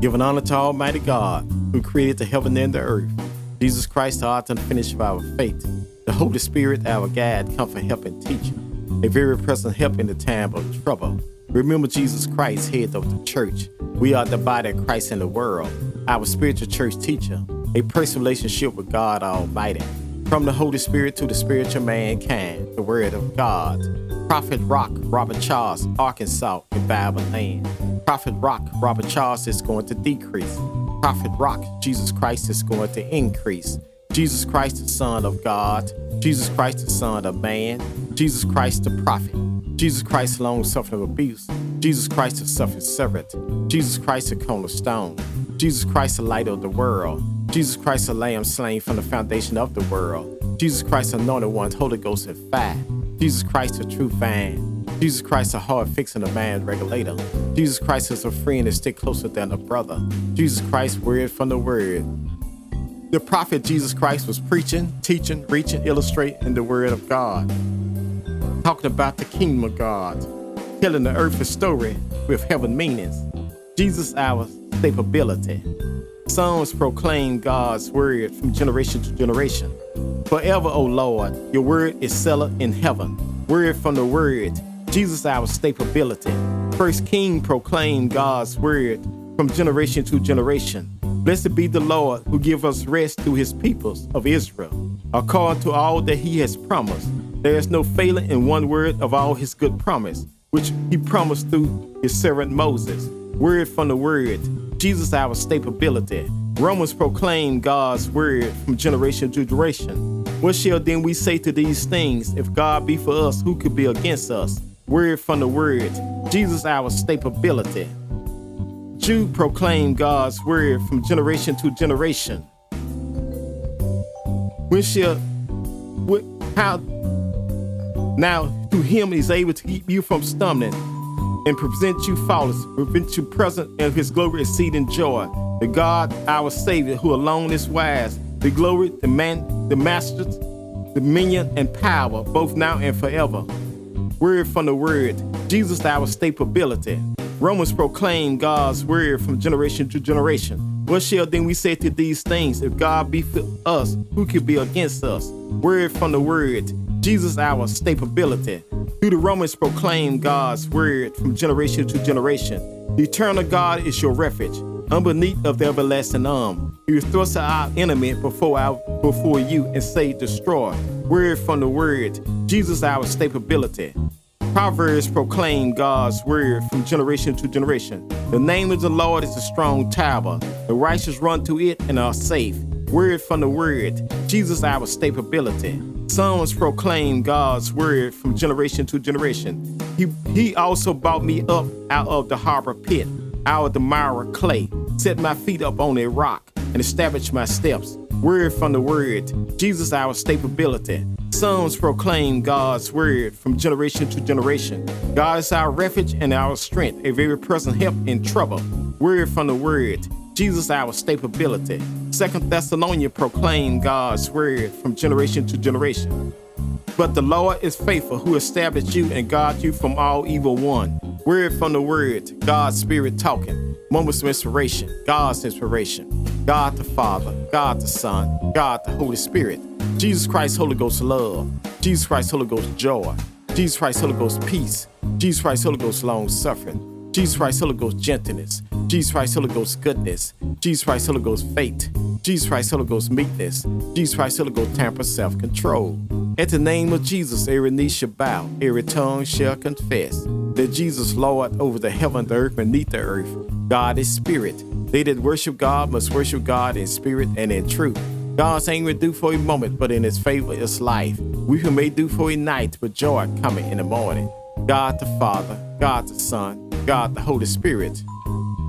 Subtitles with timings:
[0.00, 1.42] Giving honor to Almighty God,
[1.72, 3.10] who created the heaven and the earth.
[3.60, 5.62] Jesus Christ, the author and finisher of our faith.
[6.06, 8.54] The Holy Spirit, our guide, comfort, help, and teacher.
[9.04, 11.20] A very present help in the time of trouble.
[11.50, 13.68] Remember Jesus Christ, head of the church.
[13.96, 15.70] We are the body of Christ in the world.
[16.08, 17.44] Our spiritual church teacher.
[17.74, 19.84] A personal relationship with God Almighty.
[20.28, 23.82] From the Holy Spirit to the spiritual mankind, the Word of God.
[24.30, 27.68] Prophet Rock, Robert Charles, Arkansas, in Bible land.
[28.06, 30.56] Prophet Rock, Robert Charles is going to decrease.
[31.00, 33.78] Prophet Rock, Jesus Christ is going to increase.
[34.12, 35.90] Jesus Christ, the Son of God.
[36.20, 37.80] Jesus Christ, the Son of Man.
[38.14, 39.34] Jesus Christ, the Prophet.
[39.76, 41.46] Jesus Christ, long suffering of abuse.
[41.78, 43.34] Jesus Christ, the suffering servant.
[43.70, 45.16] Jesus Christ, the cornerstone.
[45.56, 47.22] Jesus Christ, the light of the world.
[47.50, 50.58] Jesus Christ, the Lamb slain from the foundation of the world.
[50.58, 52.76] Jesus Christ, anointed one, Holy Ghost and fire.
[53.18, 54.69] Jesus Christ, the true vine.
[55.00, 57.16] Jesus Christ, a heart fixing a man regulator.
[57.54, 59.98] Jesus Christ is a friend that stick closer than a brother.
[60.34, 62.04] Jesus Christ, word from the word.
[63.10, 67.48] The prophet Jesus Christ was preaching, teaching, reaching, illustrating the word of God.
[68.62, 70.20] Talking about the kingdom of God.
[70.82, 71.96] Telling the earth a story
[72.28, 73.16] with heaven meanings.
[73.78, 75.62] Jesus, our stability.
[76.28, 79.74] Songs proclaim God's word from generation to generation.
[80.26, 83.16] Forever, O Lord, your word is settled in heaven.
[83.46, 84.52] Word from the word,
[84.90, 86.32] Jesus our stability.
[86.76, 89.00] First King proclaimed God's word
[89.36, 90.98] from generation to generation.
[91.02, 95.70] Blessed be the Lord who give us rest to his peoples of Israel, according to
[95.70, 97.08] all that he has promised.
[97.42, 101.48] There is no failing in one word of all his good promise, which he promised
[101.50, 103.06] through his servant Moses.
[103.36, 104.40] Word from the word,
[104.80, 106.26] Jesus our stability.
[106.54, 110.24] Romans proclaim God's word from generation to generation.
[110.40, 112.34] What shall then we say to these things?
[112.34, 114.60] If God be for us, who could be against us?
[114.90, 115.92] Word from the word,
[116.32, 117.88] Jesus our stability.
[118.96, 122.38] Jude proclaimed God's word from generation to generation.
[124.68, 126.24] When shall, what,
[126.56, 126.78] how,
[128.18, 130.74] now through him is able to keep you from stumbling
[131.46, 135.28] and present you faultless, prevent you present in his glory exceeding joy.
[135.60, 140.36] The God, our Savior, who alone is wise, the glory, the man, the master's
[140.94, 143.44] dominion, and power, both now and forever.
[144.20, 145.16] Word from the word,
[145.48, 147.00] Jesus our stability.
[147.40, 150.58] Romans proclaim God's word from generation to generation.
[150.84, 152.60] What shall then we say to these things?
[152.60, 155.28] If God be for us, who could be against us?
[155.28, 156.70] Word from the word,
[157.00, 158.62] Jesus our stability.
[159.00, 162.58] Deuteronomy proclaim God's word from generation to generation.
[162.96, 164.58] The eternal God is your refuge
[164.92, 166.78] underneath of the everlasting arm.
[166.86, 170.76] You thrust our enemy before our before you and say, destroy.
[171.10, 173.92] Word from the word, Jesus our stability.
[174.52, 178.06] Proverbs proclaim God's word from generation to generation.
[178.30, 180.38] The name of the Lord is a strong tower.
[180.68, 182.54] The righteous run to it and are safe.
[182.92, 185.82] Word from the word, Jesus our stability.
[186.06, 189.80] Psalms proclaim God's word from generation to generation.
[189.96, 193.08] He, he also brought me up out of the harbor pit,
[193.46, 194.68] out of the mire clay
[195.00, 197.96] set my feet up on a rock, and established my steps.
[198.22, 201.06] Word from the word, Jesus our stability.
[201.30, 204.86] Psalms proclaim God's word from generation to generation.
[205.14, 208.60] God is our refuge and our strength, a very present help in trouble.
[208.98, 211.80] Word from the word, Jesus our stability.
[212.10, 216.34] Second Thessalonians proclaim God's word from generation to generation.
[216.98, 221.00] But the Lord is faithful, who established you and guard you from all evil one.
[221.24, 223.69] Word from the word, God's spirit talking.
[223.92, 229.58] Moments of inspiration, God's inspiration, God the Father, God the Son, God the Holy Spirit,
[229.96, 233.16] Jesus Christ, Holy Ghost love, Jesus Christ, Holy Ghost joy,
[233.52, 234.86] Jesus Christ, Holy Ghost peace,
[235.18, 239.80] Jesus Christ, Holy Ghost long suffering, Jesus Christ, Holy Ghost gentleness, Jesus Christ, Holy Ghost
[239.80, 241.90] goodness, Jesus Christ, Holy Ghost faith,
[242.22, 245.98] Jesus Christ, Holy Ghost meekness, Jesus Christ, Holy Ghost temper, self control.
[246.38, 250.22] At the name of Jesus, every knee shall bow, every tongue shall confess
[250.54, 253.59] that Jesus, Lord, over the heaven, the earth, beneath the earth.
[253.70, 254.64] God is spirit.
[254.90, 257.96] They that worship God must worship God in spirit and in truth.
[258.34, 261.20] God's anger do for a moment, but in his favor is life.
[261.20, 264.28] We who may do for a night, but joy coming in the morning.
[264.66, 268.02] God the Father, God the Son, God the Holy Spirit.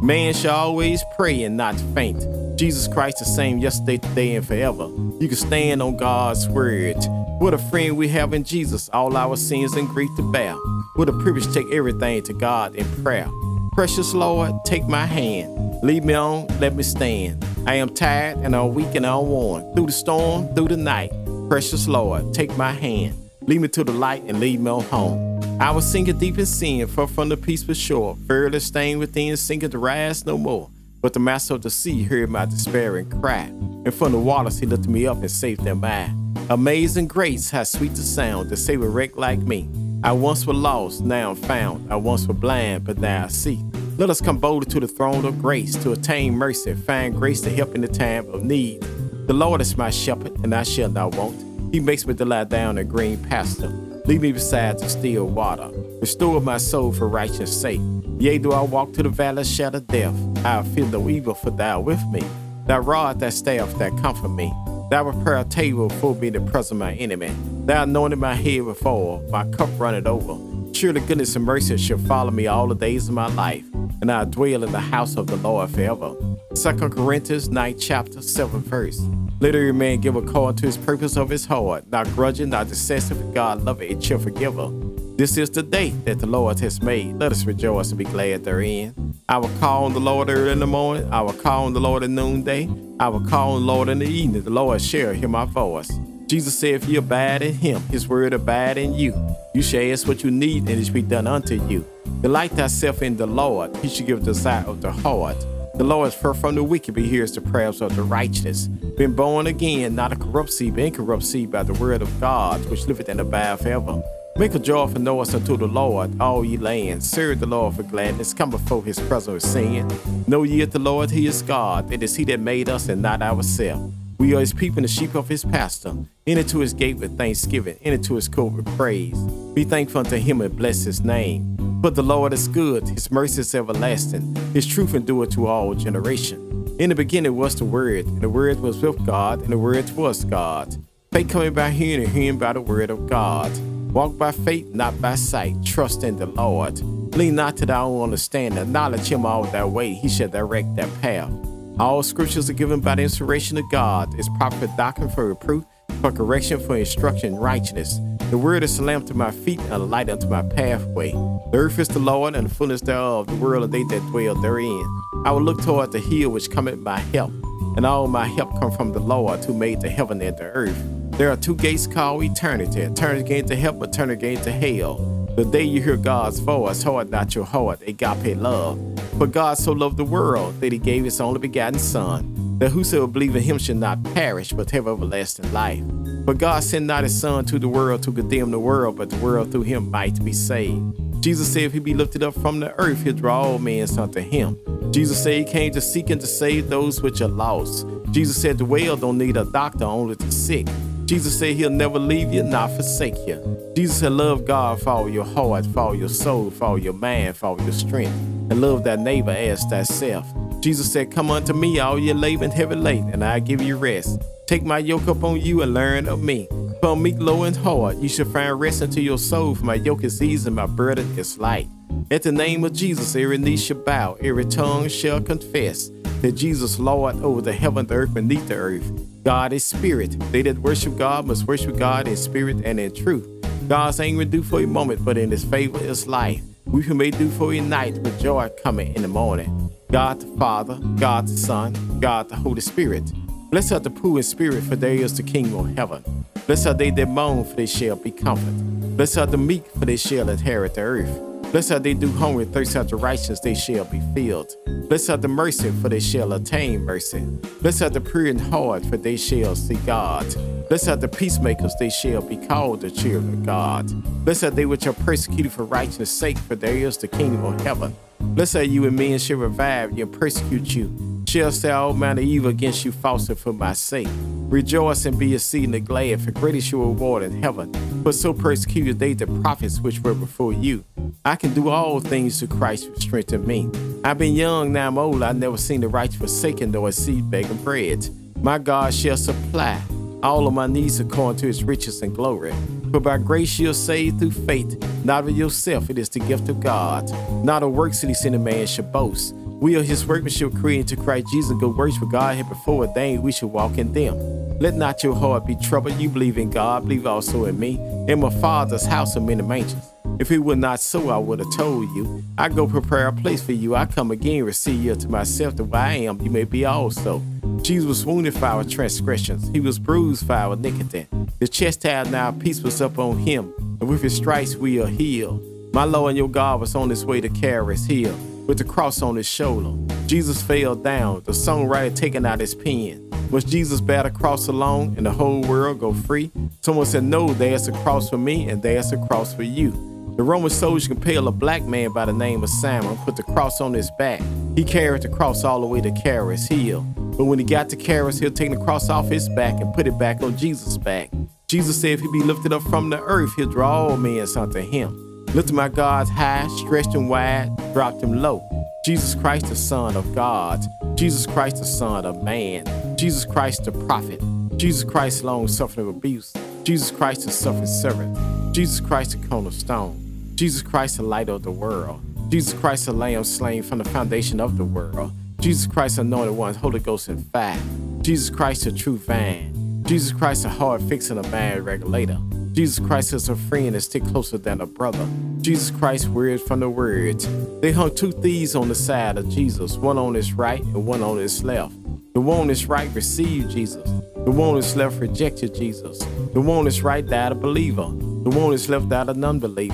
[0.04, 2.24] Man shall always pray and not faint.
[2.56, 4.84] Jesus Christ the same yesterday, today, and forever.
[5.20, 6.98] You can stand on God's word.
[7.40, 10.54] What a friend we have in Jesus, all our sins and grief to bear.
[10.94, 13.28] What a privilege to take everything to God in prayer.
[13.74, 15.82] Precious Lord, take my hand.
[15.82, 17.46] Lead me on, let me stand.
[17.66, 19.74] I am tired and I'm weak and I'm worn.
[19.74, 21.14] Through the storm, through the night.
[21.48, 23.16] Precious Lord, take my hand.
[23.44, 25.42] Lead me to the light and lead me on home.
[25.62, 28.18] I was sinking deep in sin, far from the peaceful shore.
[28.28, 30.70] Further stained within, sinking to rise no more.
[31.00, 33.44] But the master of the sea heard my despairing cry,
[33.86, 36.14] and from the waters he lifted me up and saved them I.
[36.50, 39.70] Amazing grace, how sweet the sound to save a wreck like me.
[40.04, 41.94] I once were lost, now I'm found.
[41.94, 43.64] I once were blind, but now I see.
[43.98, 47.52] Let us come boldly to the throne of grace to attain mercy, find grace to
[47.52, 48.82] help in the time of need.
[49.28, 51.36] The Lord is my shepherd, and I shall not want.
[51.72, 53.70] He makes me to lie down in green pasture.
[54.08, 55.70] Lead me beside the still water.
[56.02, 57.82] Restore my soul for righteous sake.
[58.18, 61.52] Yea, do I walk to the valley of shadow death, I feel no evil, for
[61.52, 62.24] thou with me.
[62.66, 64.52] Thy rod, thy staff, that comfort me.
[64.90, 67.32] Thou prepare a table for me in the my enemy.
[67.66, 70.38] Thou anointed my head with oil, my cup runneth over.
[70.74, 73.64] Surely goodness and mercy shall follow me all the days of my life,
[74.02, 76.16] and I dwell in the house of the Lord forever.
[76.56, 79.00] 2 Corinthians 9 chapter 7 verse.
[79.40, 83.14] Let every man give according to his purpose of his heart, not grudging, not for
[83.34, 84.70] God loveth a cheerful giver.
[85.18, 87.18] This is the day that the Lord has made.
[87.18, 89.14] Let us rejoice and be glad therein.
[89.30, 91.08] I will call on the Lord early in the morning.
[91.14, 92.68] I will call on the Lord at noonday.
[93.00, 94.42] I will call on the Lord in the evening.
[94.42, 95.92] The Lord shall hear my voice.
[96.32, 99.14] Jesus said, If you abide in him, his word abide in you.
[99.54, 101.86] You shall ask what you need, and it shall be done unto you.
[102.22, 103.76] Delight thyself in the Lord.
[103.84, 105.36] He shall give the desire of the heart.
[105.76, 108.68] The Lord is far from the wicked, but hears the prayers of the righteous.
[108.68, 112.64] Been born again, not a corrupt seed, but incorrupt seed by the word of God,
[112.70, 114.02] which liveth and abide forever.
[114.38, 117.10] Make a joyful noise unto the Lord, all ye lands.
[117.10, 118.34] Serve the Lord for gladness.
[118.34, 119.92] Come before his presence with singing.
[120.28, 121.92] Know ye that the Lord, he is God.
[121.92, 123.94] It is he that made us and not ourselves.
[124.22, 125.96] We are his people and the sheep of his pasture.
[126.28, 127.76] Enter to his gate with thanksgiving.
[127.82, 129.20] Enter to his court with praise.
[129.56, 131.58] Be thankful unto him and bless his name.
[131.82, 132.88] For the Lord is good.
[132.88, 134.36] His mercy is everlasting.
[134.54, 136.78] His truth endureth to all generation.
[136.78, 139.90] In the beginning was the Word, and the Word was with God, and the Word
[139.96, 140.78] was God.
[141.12, 143.52] Faith coming by hearing, and hearing by the Word of God.
[143.92, 145.56] Walk by faith, not by sight.
[145.66, 146.80] Trust in the Lord.
[147.16, 148.62] Lean not to thy own understanding.
[148.62, 149.94] Acknowledge him all thy way.
[149.96, 151.32] He shall direct thy path.
[151.80, 154.18] All scriptures are given by the inspiration of God.
[154.20, 155.64] Is proper doctrine for reproof,
[156.02, 158.00] for correction, for instruction in righteousness.
[158.30, 161.12] The word is a lamp to my feet and a light unto my pathway.
[161.12, 164.36] The earth is the Lord and the fullness thereof, the world and they that dwell
[164.36, 165.02] therein.
[165.26, 167.32] I will look toward the hill which cometh my help,
[167.76, 170.82] and all my help come from the Lord who made the heaven and the earth.
[171.18, 172.90] There are two gates called eternity.
[172.96, 175.11] Turn again to help, turn again to hell.
[175.38, 178.78] The day you hear God's voice, oh, hold not your heart, agape love.
[179.18, 183.08] For God so loved the world that he gave his only begotten Son, that whosoever
[183.08, 185.84] believe in him should not perish, but have everlasting life.
[186.26, 189.16] For God sent not his Son to the world to condemn the world, but the
[189.18, 191.24] world through him might be saved.
[191.24, 194.20] Jesus said, If he be lifted up from the earth, he'll draw all men unto
[194.20, 194.60] him.
[194.92, 197.88] Jesus said he came to seek and to save those which are lost.
[198.12, 200.68] Jesus said the well don't need a doctor, only the sick.
[201.12, 203.74] Jesus said he'll never leave you, not forsake you.
[203.76, 206.94] Jesus said, Love God for all your heart, for all your soul, for all your
[206.94, 208.14] mind, for all your strength,
[208.50, 210.26] and love thy neighbor as thyself.
[210.62, 213.76] Jesus said, Come unto me, all ye labor and heavy laden, and I give you
[213.76, 214.22] rest.
[214.48, 216.48] Take my yoke upon you and learn of me.
[216.80, 220.06] For meek, low, and hard, you shall find rest unto your soul, for my yoke
[220.06, 221.68] is easy and my burden is light.
[222.10, 225.92] At the name of Jesus, every knee shall bow, every tongue shall confess
[226.22, 229.11] that Jesus Lord over the heaven, the earth, beneath the earth.
[229.24, 230.18] God is spirit.
[230.32, 233.28] They that worship God must worship God in spirit and in truth.
[233.68, 236.42] God's anger do for a moment, but in his favor is life.
[236.66, 239.72] We who may do for a night with joy coming in the morning.
[239.92, 243.04] God the Father, God the Son, God the Holy Spirit.
[243.52, 246.26] Blessed are the poor in spirit, for there is the kingdom of heaven.
[246.48, 248.98] Blessed are they that mourn, for they shall be comforted.
[248.98, 251.31] Blessed are the meek, for they shall inherit the earth.
[251.52, 254.56] Blessed are they do hunger and thirst after righteousness, they shall be filled.
[254.88, 257.20] Blessed are the mercy, for they shall attain mercy.
[257.62, 260.26] Blessed are the pure in heart, for they shall see God.
[260.70, 263.92] Blessed are the peacemakers, they shall be called the children of God.
[264.24, 267.60] Blessed are they which are persecuted for righteousness' sake, for there is the kingdom of
[267.60, 267.94] heaven.
[268.22, 271.11] Blessed are you and men shall revive you and persecute you.
[271.32, 274.10] Shall say all manner evil against you falsely for my sake.
[274.50, 277.72] Rejoice and be exceedingly glad, for great is your reward in heaven.
[278.04, 280.84] For so persecuted they the prophets which were before you.
[281.24, 283.70] I can do all things through Christ who strengthened me.
[284.04, 285.24] I've been young, now I'm old.
[285.24, 288.10] I've never seen the righteous forsaken, nor a seed begging bread.
[288.42, 289.82] My God shall supply
[290.22, 292.54] all of my needs according to his riches and glory.
[292.92, 296.60] For by grace you're saved through faith, not of yourself, it is the gift of
[296.60, 297.10] God.
[297.46, 299.34] Not of works that he sent a man should boast.
[299.62, 303.22] We are his workmanship created to Christ Jesus, good works for God had before ordained
[303.22, 304.18] we should walk in them.
[304.58, 306.02] Let not your heart be troubled.
[306.02, 307.78] You believe in God, believe also in me.
[308.08, 309.86] In my Father's house are many mansions.
[310.20, 312.24] If it were not so, I would have told you.
[312.40, 313.76] I go prepare a place for you.
[313.76, 317.22] I come again, receive you to myself, that where I am, you may be also.
[317.62, 319.48] Jesus was wounded for our transgressions.
[319.50, 321.06] He was bruised for our iniquity.
[321.38, 325.44] The chastisement of our peace was upon him, and with his stripes we are healed.
[325.72, 328.16] My Lord and your God was on his way to carry us here.
[328.48, 329.74] With the cross on his shoulder.
[330.08, 333.10] Jesus fell down, the songwriter taking out his pen.
[333.32, 336.32] Was Jesus bear the cross alone and the whole world go free?
[336.60, 339.72] Someone said, No, there's a cross for me and there's a cross for you.
[340.18, 343.62] The Roman soldier compelled a black man by the name of Simon, put the cross
[343.62, 344.22] on his back.
[344.56, 346.82] He carried the cross all the way to Caris Hill.
[347.18, 349.88] But when he got to Caris, he'll take the cross off his back and put
[349.88, 351.10] it back on Jesus' back.
[351.48, 354.60] Jesus said if he be lifted up from the earth, he'll draw all men unto
[354.60, 355.26] him.
[355.34, 358.44] Lifted my God's high, stretched and wide, dropped him low.
[358.86, 360.60] Jesus Christ, the Son of God.
[360.96, 362.66] Jesus Christ, the Son of Man.
[362.98, 364.22] Jesus Christ, the prophet.
[364.58, 366.34] Jesus Christ, long suffering of abuse.
[366.64, 368.54] Jesus Christ, the suffering servant.
[368.54, 369.98] Jesus Christ, the cornerstone.
[370.36, 372.02] Jesus Christ, the light of the world.
[372.30, 375.12] Jesus Christ, the lamb slain from the foundation of the world.
[375.40, 377.60] Jesus Christ, anointed one, Holy Ghost and fire.
[378.02, 379.84] Jesus Christ, the true vine.
[379.86, 382.18] Jesus Christ, a hard fixing a bad regulator.
[382.54, 385.08] Jesus Christ is a friend that stick closer than a brother.
[385.40, 387.26] Jesus Christ, word from the words.
[387.62, 391.02] They hung two thieves on the side of Jesus, one on his right and one
[391.02, 391.74] on his left.
[392.14, 393.90] The one on his right received Jesus.
[394.26, 396.00] The one on his left rejected Jesus.
[396.34, 397.84] The one on his right died a believer.
[397.84, 399.74] The one on his left died a non-believer.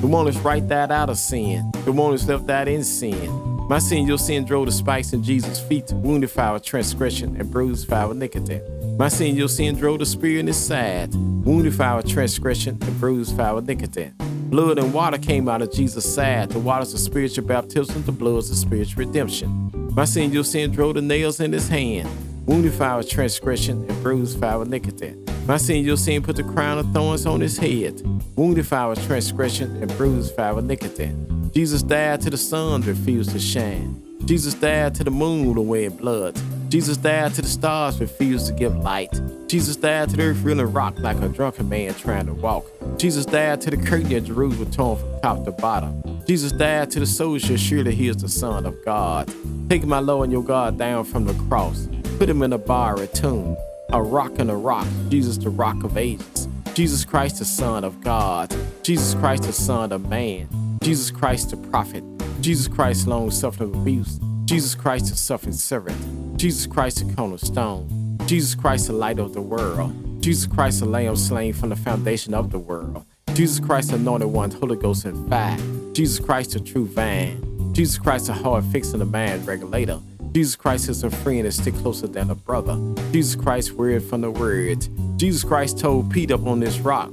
[0.00, 1.70] The one on his right died out of sin.
[1.84, 3.53] The one on his left died in sin.
[3.66, 7.50] My sin, your sin drove the spikes in Jesus' feet, wounded for our transgression and
[7.50, 8.60] bruised for our iniquity.
[8.98, 13.00] My sin, your sin drove the spear in his side, wounded for our transgression and
[13.00, 14.12] bruised for our iniquity.
[14.50, 16.50] Blood and water came out of Jesus' side.
[16.50, 19.70] The waters of spiritual baptism, the blood of spiritual redemption.
[19.94, 22.08] My sin, your sin drove the nails in his hand,
[22.46, 25.16] wounded for our transgression and bruised for our iniquity.
[25.46, 28.02] My sin, your sin put the crown of thorns on his head,
[28.36, 31.10] wounded our transgression and bruised our iniquity.
[31.54, 34.02] Jesus died till the sun refused to shine.
[34.24, 36.36] Jesus died till the moon to wear blood.
[36.68, 39.20] Jesus died to the stars refused to give light.
[39.46, 42.64] Jesus died to the earth really rocked like a drunken man trying to walk.
[42.98, 46.02] Jesus died to the curtain of Jerusalem torn from top to bottom.
[46.26, 49.32] Jesus died to the soldier, surely he is the Son of God.
[49.70, 51.86] Take my Lord and your God down from the cross.
[52.18, 53.56] Put him in a bar, a tomb,
[53.92, 54.88] a rock and a rock.
[55.08, 56.48] Jesus, the rock of ages.
[56.74, 58.52] Jesus Christ, the Son of God.
[58.82, 60.48] Jesus Christ, the Son of man.
[60.84, 62.04] Jesus Christ, the prophet.
[62.42, 64.20] Jesus Christ, long suffering abuse.
[64.44, 66.36] Jesus Christ, the suffering servant.
[66.36, 68.18] Jesus Christ, the cornerstone.
[68.26, 69.94] Jesus Christ, the light of the world.
[70.22, 73.06] Jesus Christ, the lamb slain from the foundation of the world.
[73.32, 75.56] Jesus Christ, the anointed one, Holy Ghost and fire.
[75.94, 77.72] Jesus Christ, the true vine.
[77.72, 79.98] Jesus Christ, the heart fixing the man regulator.
[80.32, 82.78] Jesus Christ is a friend that stick closer than a brother.
[83.10, 84.86] Jesus Christ, word from the word.
[85.16, 87.10] Jesus Christ told Peter up on this rock,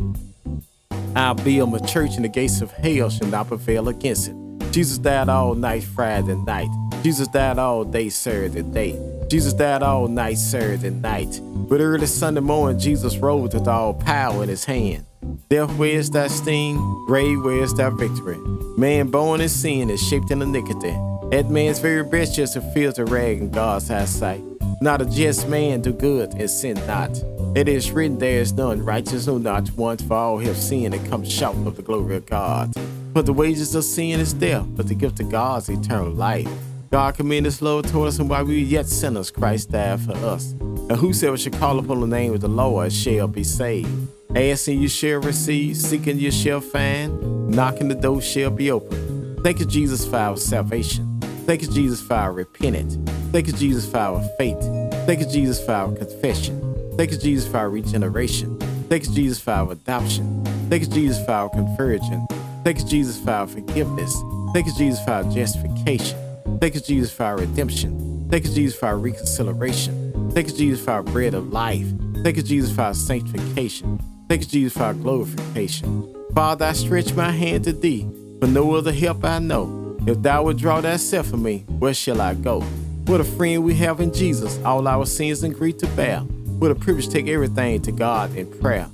[1.16, 4.36] I'll build my church and the gates of hell shall not prevail against it.
[4.72, 6.70] Jesus died all night Friday night.
[7.04, 8.98] Jesus died all day Saturday day.
[9.28, 11.42] Jesus died all night Saturday night.
[11.44, 15.06] But early Sunday morning, Jesus rose with all power in his hand.
[15.50, 16.78] Death, where's that sting?
[17.08, 18.38] Grave, where's that victory?
[18.78, 20.96] Man born in sin is shaped in iniquity.
[21.32, 24.44] That man's very best just a filthy rag in God's eyesight.
[24.82, 27.12] Not a just man do good and sin not.
[27.54, 31.10] It is written, there is none righteous, no not one, for all have sinned and
[31.10, 32.74] come short of the glory of God.
[33.12, 36.48] But the wages of sin is death, but the gift of God is eternal life.
[36.92, 40.14] God commended his love toward us, and while we were yet sinners, Christ died for
[40.14, 40.52] us.
[40.52, 44.08] And whosoever shall call upon the name of the Lord shall be saved.
[44.34, 49.44] Asking you shall receive, seeking you shall find, knocking the door shall be open.
[49.44, 51.20] Thank you, Jesus, for our salvation.
[51.46, 52.98] Thank you, Jesus, for our repentance.
[53.34, 54.62] Thank you, Jesus, for our faith.
[55.06, 56.71] Thank you, Jesus, for our confession.
[57.02, 58.60] Thank Jesus, for our regeneration.
[58.88, 60.46] Thank Jesus, for our adoption.
[60.70, 62.28] Thank Jesus, for our conversion.
[62.64, 64.16] Thank Jesus, for our forgiveness.
[64.54, 66.16] Thank Jesus, for our justification.
[66.60, 68.30] Thank Jesus, for our redemption.
[68.30, 70.30] Thank Jesus, for our reconciliation.
[70.30, 71.88] Thank Jesus, for our bread of life.
[72.24, 74.00] Thank Jesus, for our sanctification.
[74.30, 76.16] Thank Jesus, for our glorification.
[76.36, 78.08] Father, I stretch my hand to thee,
[78.40, 79.98] for no other help I know.
[80.06, 82.62] If thou would draw thyself from me, where shall I go?
[83.08, 86.22] What a friend we have in Jesus, all our sins and grief to bear.
[86.62, 88.88] What a privilege take everything to God in prayer.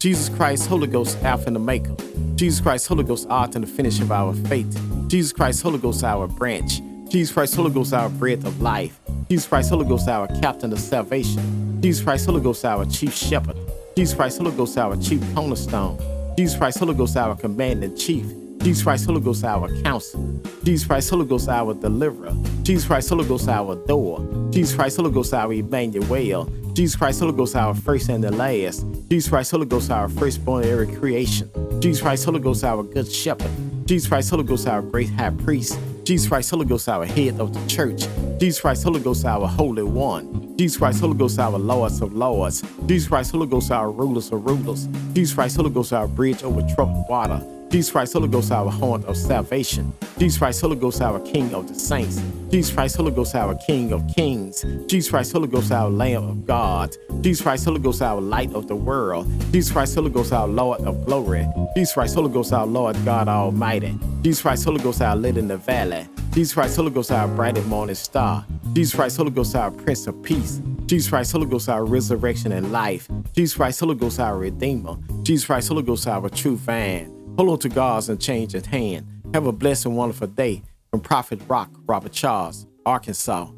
[0.00, 1.96] Jesus Christ, Holy Ghost, Alpha and Omega.
[2.34, 4.76] Jesus Christ, Holy Ghost, art and the finish of our faith.
[5.06, 6.80] Jesus Christ, Holy Ghost, our branch.
[7.08, 8.98] Jesus Christ, Holy Ghost, our breath of life.
[9.30, 11.80] Jesus Christ, Holy Ghost, our captain of salvation.
[11.80, 13.56] Jesus Christ, Holy Ghost, our chief shepherd.
[13.96, 16.00] Jesus Christ, Holy Ghost, our chief cornerstone.
[16.36, 18.26] Jesus Christ, Holy Ghost, our commander chief.
[18.62, 20.40] Jesus Christ, Holy Ghost, our counselor.
[20.64, 22.34] Jesus Christ, Holy Ghost, our deliverer.
[22.64, 24.48] Jesus Christ, Holy Ghost, our door.
[24.50, 26.50] Jesus Christ, Holy Ghost, our Emmanuel.
[26.74, 28.86] Jesus Christ, Holy Ghost, our first and the last.
[29.10, 31.50] Jesus Christ, Holy Ghost, our firstborn every creation.
[31.80, 33.50] Jesus Christ, Holy Ghost, our good shepherd.
[33.86, 35.78] Jesus Christ, Holy Ghost, our great high priest.
[36.04, 38.04] Jesus Christ, Holy Ghost, our head of the church.
[38.38, 40.56] Jesus Christ, Holy Ghost, our Holy One.
[40.56, 42.62] Jesus Christ, Holy Ghost, our Lords of Lords.
[42.86, 44.88] Jesus Christ, Holy Ghost, our rulers of rulers.
[45.12, 47.42] Jesus Christ, Holy Ghost, our bridge over troubled water.
[47.72, 49.94] Jesus Christ, Holy Ghost, our horn of salvation.
[50.18, 52.20] Jesus Christ, Holy Ghost, our King of the saints.
[52.50, 54.62] Jesus Christ, Holy Ghost, our King of kings.
[54.88, 56.94] Jesus Christ, Holy Ghost, our Lamb of God.
[57.22, 59.26] Jesus Christ, Holy Ghost, our light of the world.
[59.52, 61.48] Jesus Christ, Holy Ghost, our Lord of glory.
[61.74, 63.98] Jesus Christ, Holy Ghost, our Lord God Almighty.
[64.20, 66.06] Jesus Christ, Holy Ghost, our lit in the valley.
[66.32, 68.44] Jesus Christ, Holy Ghost, our bright and morning star.
[68.74, 70.60] Jesus Christ, Holy Ghost, our Prince of Peace.
[70.84, 73.08] Jesus Christ, Holy Ghost, our resurrection and life.
[73.34, 74.98] Jesus Christ, Holy Ghost, our Redeemer.
[75.22, 77.11] Jesus Christ, Holy Ghost, our true vine.
[77.36, 79.06] Hold on to God's unchanging hand.
[79.32, 83.50] Have a blessed and wonderful day from Prophet Rock, Robert Charles, Arkansas.